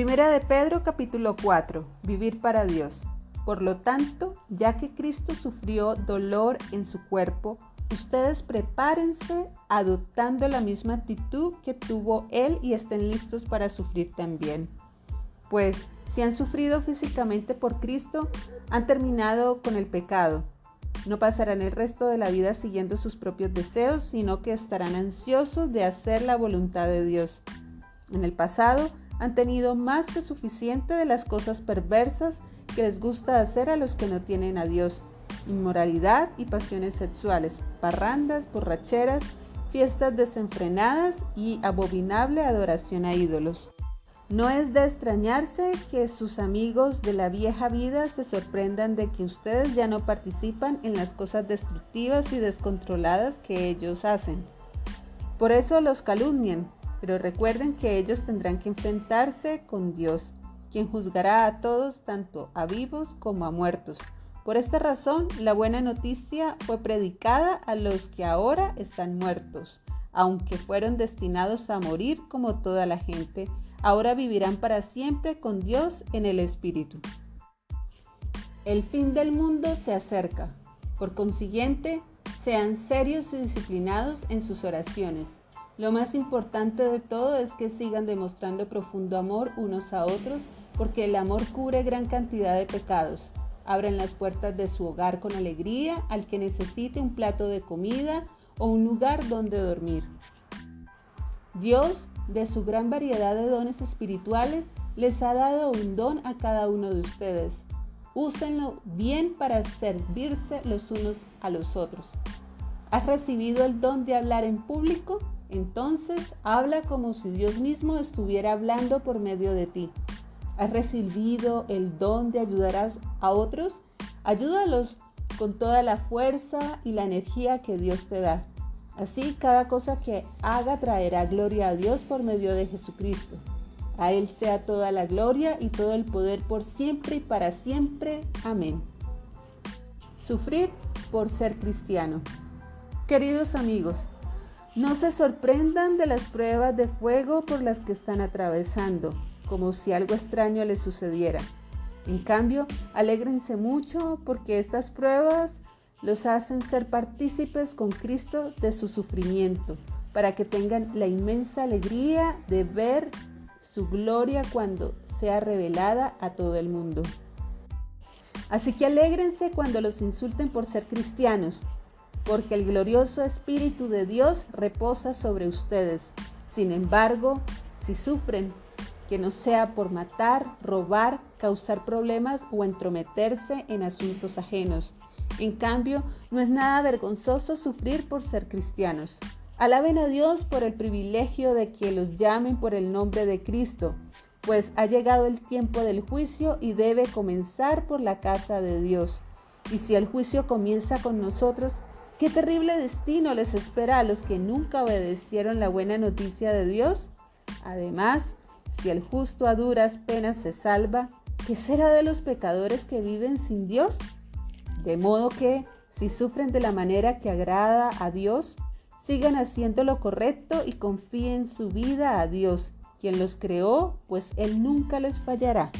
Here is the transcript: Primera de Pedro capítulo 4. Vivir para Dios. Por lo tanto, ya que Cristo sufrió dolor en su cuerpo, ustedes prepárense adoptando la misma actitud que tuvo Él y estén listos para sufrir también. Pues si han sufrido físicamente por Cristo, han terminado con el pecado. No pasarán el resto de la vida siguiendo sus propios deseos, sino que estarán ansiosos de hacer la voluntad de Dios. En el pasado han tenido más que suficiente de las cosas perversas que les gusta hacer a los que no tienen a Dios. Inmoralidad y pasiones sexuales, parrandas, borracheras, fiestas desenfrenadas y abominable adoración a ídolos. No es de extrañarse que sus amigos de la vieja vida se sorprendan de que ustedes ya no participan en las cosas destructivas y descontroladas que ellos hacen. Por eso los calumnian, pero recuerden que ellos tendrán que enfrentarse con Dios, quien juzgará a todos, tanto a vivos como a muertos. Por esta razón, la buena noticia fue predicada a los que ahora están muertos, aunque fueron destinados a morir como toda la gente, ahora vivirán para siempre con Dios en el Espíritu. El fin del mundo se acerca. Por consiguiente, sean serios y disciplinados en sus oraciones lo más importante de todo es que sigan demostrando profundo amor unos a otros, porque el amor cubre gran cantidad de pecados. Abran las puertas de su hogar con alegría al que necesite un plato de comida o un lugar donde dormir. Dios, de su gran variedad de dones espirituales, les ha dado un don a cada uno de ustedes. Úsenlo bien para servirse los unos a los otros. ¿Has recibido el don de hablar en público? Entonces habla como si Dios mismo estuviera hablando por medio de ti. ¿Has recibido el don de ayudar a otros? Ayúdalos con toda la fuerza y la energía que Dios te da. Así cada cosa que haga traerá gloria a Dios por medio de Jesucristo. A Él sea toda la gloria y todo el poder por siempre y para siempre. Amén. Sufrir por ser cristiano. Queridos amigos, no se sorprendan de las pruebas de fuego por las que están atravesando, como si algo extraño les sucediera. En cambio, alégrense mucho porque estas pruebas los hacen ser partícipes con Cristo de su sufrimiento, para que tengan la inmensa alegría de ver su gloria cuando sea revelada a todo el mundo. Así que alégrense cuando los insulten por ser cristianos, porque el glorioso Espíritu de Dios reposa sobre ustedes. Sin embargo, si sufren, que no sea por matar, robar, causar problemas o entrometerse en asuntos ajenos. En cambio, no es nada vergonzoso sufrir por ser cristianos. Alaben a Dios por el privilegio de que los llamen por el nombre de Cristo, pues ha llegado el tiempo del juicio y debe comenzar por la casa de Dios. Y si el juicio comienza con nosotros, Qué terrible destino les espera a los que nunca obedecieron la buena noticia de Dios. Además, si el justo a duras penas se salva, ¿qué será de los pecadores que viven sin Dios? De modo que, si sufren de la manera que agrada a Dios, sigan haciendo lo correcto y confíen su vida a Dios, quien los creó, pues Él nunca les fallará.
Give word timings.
Primera 0.00 0.30
de 0.30 0.40
Pedro 0.40 0.82
capítulo 0.82 1.36
4. 1.36 1.84
Vivir 2.04 2.40
para 2.40 2.64
Dios. 2.64 3.02
Por 3.44 3.60
lo 3.60 3.76
tanto, 3.76 4.34
ya 4.48 4.78
que 4.78 4.94
Cristo 4.94 5.34
sufrió 5.34 5.94
dolor 5.94 6.56
en 6.72 6.86
su 6.86 7.04
cuerpo, 7.10 7.58
ustedes 7.92 8.40
prepárense 8.40 9.50
adoptando 9.68 10.48
la 10.48 10.62
misma 10.62 10.94
actitud 10.94 11.52
que 11.62 11.74
tuvo 11.74 12.26
Él 12.30 12.58
y 12.62 12.72
estén 12.72 13.10
listos 13.10 13.44
para 13.44 13.68
sufrir 13.68 14.10
también. 14.12 14.70
Pues 15.50 15.86
si 16.14 16.22
han 16.22 16.34
sufrido 16.34 16.80
físicamente 16.80 17.52
por 17.52 17.78
Cristo, 17.78 18.30
han 18.70 18.86
terminado 18.86 19.60
con 19.60 19.76
el 19.76 19.84
pecado. 19.84 20.44
No 21.04 21.18
pasarán 21.18 21.60
el 21.60 21.72
resto 21.72 22.06
de 22.06 22.16
la 22.16 22.30
vida 22.30 22.54
siguiendo 22.54 22.96
sus 22.96 23.16
propios 23.16 23.52
deseos, 23.52 24.04
sino 24.04 24.40
que 24.40 24.52
estarán 24.52 24.94
ansiosos 24.94 25.72
de 25.72 25.84
hacer 25.84 26.22
la 26.22 26.36
voluntad 26.36 26.86
de 26.86 27.04
Dios. 27.04 27.42
En 28.10 28.24
el 28.24 28.32
pasado 28.32 28.90
han 29.20 29.34
tenido 29.34 29.76
más 29.76 30.06
que 30.06 30.22
suficiente 30.22 30.94
de 30.94 31.04
las 31.04 31.24
cosas 31.24 31.60
perversas 31.60 32.38
que 32.74 32.82
les 32.82 32.98
gusta 32.98 33.40
hacer 33.40 33.70
a 33.70 33.76
los 33.76 33.94
que 33.94 34.06
no 34.06 34.22
tienen 34.22 34.58
a 34.58 34.64
Dios. 34.64 35.02
Inmoralidad 35.46 36.30
y 36.38 36.46
pasiones 36.46 36.94
sexuales, 36.94 37.58
parrandas, 37.80 38.50
borracheras, 38.52 39.22
fiestas 39.70 40.16
desenfrenadas 40.16 41.24
y 41.36 41.60
abominable 41.62 42.44
adoración 42.44 43.04
a 43.04 43.14
ídolos. 43.14 43.70
No 44.30 44.48
es 44.48 44.72
de 44.72 44.84
extrañarse 44.84 45.72
que 45.90 46.06
sus 46.06 46.38
amigos 46.38 47.02
de 47.02 47.12
la 47.12 47.28
vieja 47.28 47.68
vida 47.68 48.08
se 48.08 48.24
sorprendan 48.24 48.94
de 48.94 49.10
que 49.10 49.24
ustedes 49.24 49.74
ya 49.74 49.88
no 49.88 50.00
participan 50.06 50.78
en 50.82 50.96
las 50.96 51.14
cosas 51.14 51.46
destructivas 51.48 52.32
y 52.32 52.38
descontroladas 52.38 53.38
que 53.38 53.68
ellos 53.68 54.04
hacen. 54.04 54.44
Por 55.36 55.52
eso 55.52 55.80
los 55.80 56.02
calumnian, 56.02 56.70
pero 57.00 57.18
recuerden 57.18 57.74
que 57.74 57.96
ellos 57.96 58.20
tendrán 58.20 58.58
que 58.58 58.68
enfrentarse 58.68 59.62
con 59.66 59.94
Dios, 59.94 60.32
quien 60.70 60.86
juzgará 60.86 61.46
a 61.46 61.60
todos, 61.60 62.04
tanto 62.04 62.50
a 62.54 62.66
vivos 62.66 63.16
como 63.18 63.46
a 63.46 63.50
muertos. 63.50 63.98
Por 64.44 64.56
esta 64.56 64.78
razón, 64.78 65.28
la 65.40 65.52
buena 65.52 65.80
noticia 65.80 66.56
fue 66.66 66.78
predicada 66.78 67.54
a 67.66 67.74
los 67.74 68.08
que 68.08 68.24
ahora 68.24 68.74
están 68.76 69.18
muertos, 69.18 69.80
aunque 70.12 70.56
fueron 70.56 70.96
destinados 70.96 71.70
a 71.70 71.80
morir 71.80 72.20
como 72.28 72.60
toda 72.60 72.86
la 72.86 72.98
gente, 72.98 73.48
ahora 73.82 74.14
vivirán 74.14 74.56
para 74.56 74.82
siempre 74.82 75.40
con 75.40 75.60
Dios 75.60 76.04
en 76.12 76.26
el 76.26 76.38
Espíritu. 76.38 77.00
El 78.64 78.82
fin 78.82 79.14
del 79.14 79.32
mundo 79.32 79.74
se 79.74 79.94
acerca. 79.94 80.54
Por 80.98 81.14
consiguiente, 81.14 82.02
sean 82.44 82.76
serios 82.76 83.32
y 83.32 83.38
disciplinados 83.38 84.22
en 84.28 84.42
sus 84.42 84.64
oraciones 84.64 85.26
lo 85.80 85.92
más 85.92 86.14
importante 86.14 86.82
de 86.82 87.00
todo 87.00 87.38
es 87.38 87.52
que 87.54 87.70
sigan 87.70 88.04
demostrando 88.04 88.68
profundo 88.68 89.16
amor 89.16 89.52
unos 89.56 89.94
a 89.94 90.04
otros, 90.04 90.42
porque 90.76 91.06
el 91.06 91.16
amor 91.16 91.42
cubre 91.48 91.82
gran 91.82 92.04
cantidad 92.04 92.54
de 92.54 92.66
pecados. 92.66 93.30
Abran 93.64 93.96
las 93.96 94.10
puertas 94.10 94.58
de 94.58 94.68
su 94.68 94.86
hogar 94.86 95.20
con 95.20 95.32
alegría 95.32 96.04
al 96.10 96.26
que 96.26 96.38
necesite 96.38 97.00
un 97.00 97.14
plato 97.14 97.48
de 97.48 97.62
comida 97.62 98.26
o 98.58 98.66
un 98.66 98.84
lugar 98.84 99.26
donde 99.30 99.58
dormir. 99.58 100.04
Dios, 101.54 102.04
de 102.28 102.44
su 102.44 102.62
gran 102.62 102.90
variedad 102.90 103.34
de 103.34 103.48
dones 103.48 103.80
espirituales, 103.80 104.66
les 104.96 105.22
ha 105.22 105.32
dado 105.32 105.70
un 105.70 105.96
don 105.96 106.26
a 106.26 106.36
cada 106.36 106.68
uno 106.68 106.92
de 106.92 107.00
ustedes. 107.00 107.54
Úsenlo 108.12 108.82
bien 108.84 109.32
para 109.38 109.64
servirse 109.64 110.60
los 110.64 110.90
unos 110.90 111.16
a 111.40 111.48
los 111.48 111.74
otros. 111.74 112.04
¿Has 112.90 113.06
recibido 113.06 113.64
el 113.64 113.80
don 113.80 114.04
de 114.04 114.16
hablar 114.16 114.44
en 114.44 114.58
público? 114.58 115.20
Entonces 115.50 116.34
habla 116.42 116.82
como 116.82 117.14
si 117.14 117.30
Dios 117.30 117.58
mismo 117.58 117.98
estuviera 117.98 118.52
hablando 118.52 119.00
por 119.00 119.18
medio 119.18 119.52
de 119.52 119.66
ti. 119.66 119.90
¿Has 120.56 120.70
recibido 120.70 121.64
el 121.68 121.98
don 121.98 122.30
de 122.30 122.40
ayudar 122.40 122.92
a 123.20 123.30
otros? 123.30 123.74
Ayúdalos 124.24 124.98
con 125.38 125.58
toda 125.58 125.82
la 125.82 125.96
fuerza 125.96 126.80
y 126.84 126.92
la 126.92 127.04
energía 127.04 127.58
que 127.58 127.78
Dios 127.78 128.06
te 128.06 128.20
da. 128.20 128.42
Así 128.96 129.34
cada 129.38 129.68
cosa 129.68 130.00
que 130.00 130.24
haga 130.42 130.78
traerá 130.78 131.24
gloria 131.24 131.68
a 131.68 131.76
Dios 131.76 132.02
por 132.02 132.22
medio 132.22 132.54
de 132.54 132.66
Jesucristo. 132.66 133.36
A 133.96 134.12
Él 134.12 134.28
sea 134.38 134.66
toda 134.66 134.92
la 134.92 135.06
gloria 135.06 135.56
y 135.58 135.68
todo 135.68 135.94
el 135.94 136.04
poder 136.04 136.40
por 136.40 136.64
siempre 136.64 137.16
y 137.16 137.20
para 137.20 137.52
siempre. 137.52 138.20
Amén. 138.44 138.82
Sufrir 140.22 140.70
por 141.10 141.30
ser 141.30 141.56
cristiano. 141.56 142.20
Queridos 143.06 143.54
amigos, 143.54 143.96
no 144.76 144.94
se 144.94 145.10
sorprendan 145.10 145.98
de 145.98 146.06
las 146.06 146.22
pruebas 146.22 146.76
de 146.76 146.86
fuego 146.86 147.44
por 147.44 147.62
las 147.62 147.78
que 147.78 147.92
están 147.92 148.20
atravesando, 148.20 149.12
como 149.46 149.72
si 149.72 149.92
algo 149.92 150.14
extraño 150.14 150.64
les 150.64 150.80
sucediera. 150.80 151.40
En 152.06 152.18
cambio, 152.18 152.66
alégrense 152.94 153.56
mucho 153.56 154.20
porque 154.24 154.58
estas 154.58 154.90
pruebas 154.90 155.52
los 156.02 156.24
hacen 156.24 156.62
ser 156.62 156.88
partícipes 156.88 157.74
con 157.74 157.90
Cristo 157.90 158.52
de 158.60 158.72
su 158.72 158.88
sufrimiento, 158.88 159.76
para 160.12 160.34
que 160.34 160.44
tengan 160.44 160.92
la 160.94 161.06
inmensa 161.06 161.64
alegría 161.64 162.36
de 162.48 162.64
ver 162.64 163.10
su 163.60 163.88
gloria 163.88 164.42
cuando 164.52 164.94
sea 165.18 165.40
revelada 165.40 166.14
a 166.20 166.30
todo 166.30 166.56
el 166.56 166.68
mundo. 166.68 167.02
Así 168.48 168.72
que 168.72 168.86
alégrense 168.86 169.50
cuando 169.50 169.80
los 169.80 170.00
insulten 170.00 170.48
por 170.48 170.64
ser 170.64 170.86
cristianos, 170.86 171.60
porque 172.24 172.54
el 172.54 172.64
glorioso 172.64 173.22
Espíritu 173.22 173.88
de 173.88 174.06
Dios 174.06 174.44
reposa 174.52 175.14
sobre 175.14 175.48
ustedes. 175.48 176.12
Sin 176.52 176.72
embargo, 176.72 177.40
si 177.86 177.94
sufren, 177.94 178.52
que 179.08 179.18
no 179.18 179.32
sea 179.32 179.74
por 179.74 179.90
matar, 179.90 180.56
robar, 180.62 181.20
causar 181.36 181.84
problemas 181.84 182.42
o 182.52 182.64
entrometerse 182.64 183.64
en 183.66 183.82
asuntos 183.82 184.38
ajenos. 184.38 184.94
En 185.40 185.52
cambio, 185.52 186.04
no 186.30 186.40
es 186.40 186.48
nada 186.48 186.80
vergonzoso 186.82 187.56
sufrir 187.56 188.08
por 188.08 188.22
ser 188.22 188.48
cristianos. 188.48 189.18
Alaben 189.58 189.98
a 189.98 190.06
Dios 190.06 190.44
por 190.44 190.62
el 190.62 190.74
privilegio 190.74 191.54
de 191.54 191.68
que 191.68 191.90
los 191.90 192.16
llamen 192.16 192.56
por 192.56 192.72
el 192.72 192.92
nombre 192.92 193.26
de 193.26 193.42
Cristo, 193.42 193.96
pues 194.42 194.70
ha 194.76 194.86
llegado 194.86 195.26
el 195.26 195.40
tiempo 195.40 195.80
del 195.80 196.00
juicio 196.00 196.58
y 196.60 196.72
debe 196.72 197.02
comenzar 197.06 197.86
por 197.86 198.00
la 198.00 198.20
casa 198.20 198.60
de 198.60 198.80
Dios. 198.80 199.22
Y 199.72 199.78
si 199.78 199.96
el 199.96 200.06
juicio 200.06 200.46
comienza 200.46 201.02
con 201.02 201.20
nosotros, 201.20 201.74
Qué 202.20 202.28
terrible 202.28 202.76
destino 202.76 203.32
les 203.32 203.54
espera 203.54 203.98
a 203.98 204.02
los 204.02 204.20
que 204.20 204.38
nunca 204.38 204.82
obedecieron 204.84 205.58
la 205.58 205.70
buena 205.70 205.96
noticia 205.96 206.52
de 206.52 206.66
Dios. 206.66 207.08
Además, 207.64 208.34
si 208.82 208.90
el 208.90 209.00
justo 209.00 209.46
a 209.46 209.54
duras 209.54 209.96
penas 209.96 210.36
se 210.36 210.52
salva, 210.52 211.08
¿qué 211.46 211.56
será 211.56 211.88
de 211.88 212.02
los 212.02 212.20
pecadores 212.20 212.84
que 212.84 213.00
viven 213.00 213.38
sin 213.38 213.66
Dios? 213.66 213.96
De 214.84 214.98
modo 214.98 215.30
que, 215.30 215.64
si 215.98 216.10
sufren 216.10 216.52
de 216.52 216.60
la 216.60 216.72
manera 216.72 217.20
que 217.20 217.30
agrada 217.30 217.88
a 217.98 218.10
Dios, 218.10 218.56
sigan 219.06 219.36
haciendo 219.36 219.82
lo 219.82 219.98
correcto 219.98 220.60
y 220.66 220.74
confíen 220.74 221.46
su 221.46 221.68
vida 221.68 222.20
a 222.20 222.26
Dios, 222.26 222.74
quien 222.98 223.18
los 223.18 223.36
creó, 223.36 223.96
pues 224.08 224.32
Él 224.36 224.62
nunca 224.62 225.00
les 225.00 225.18
fallará. 225.20 225.72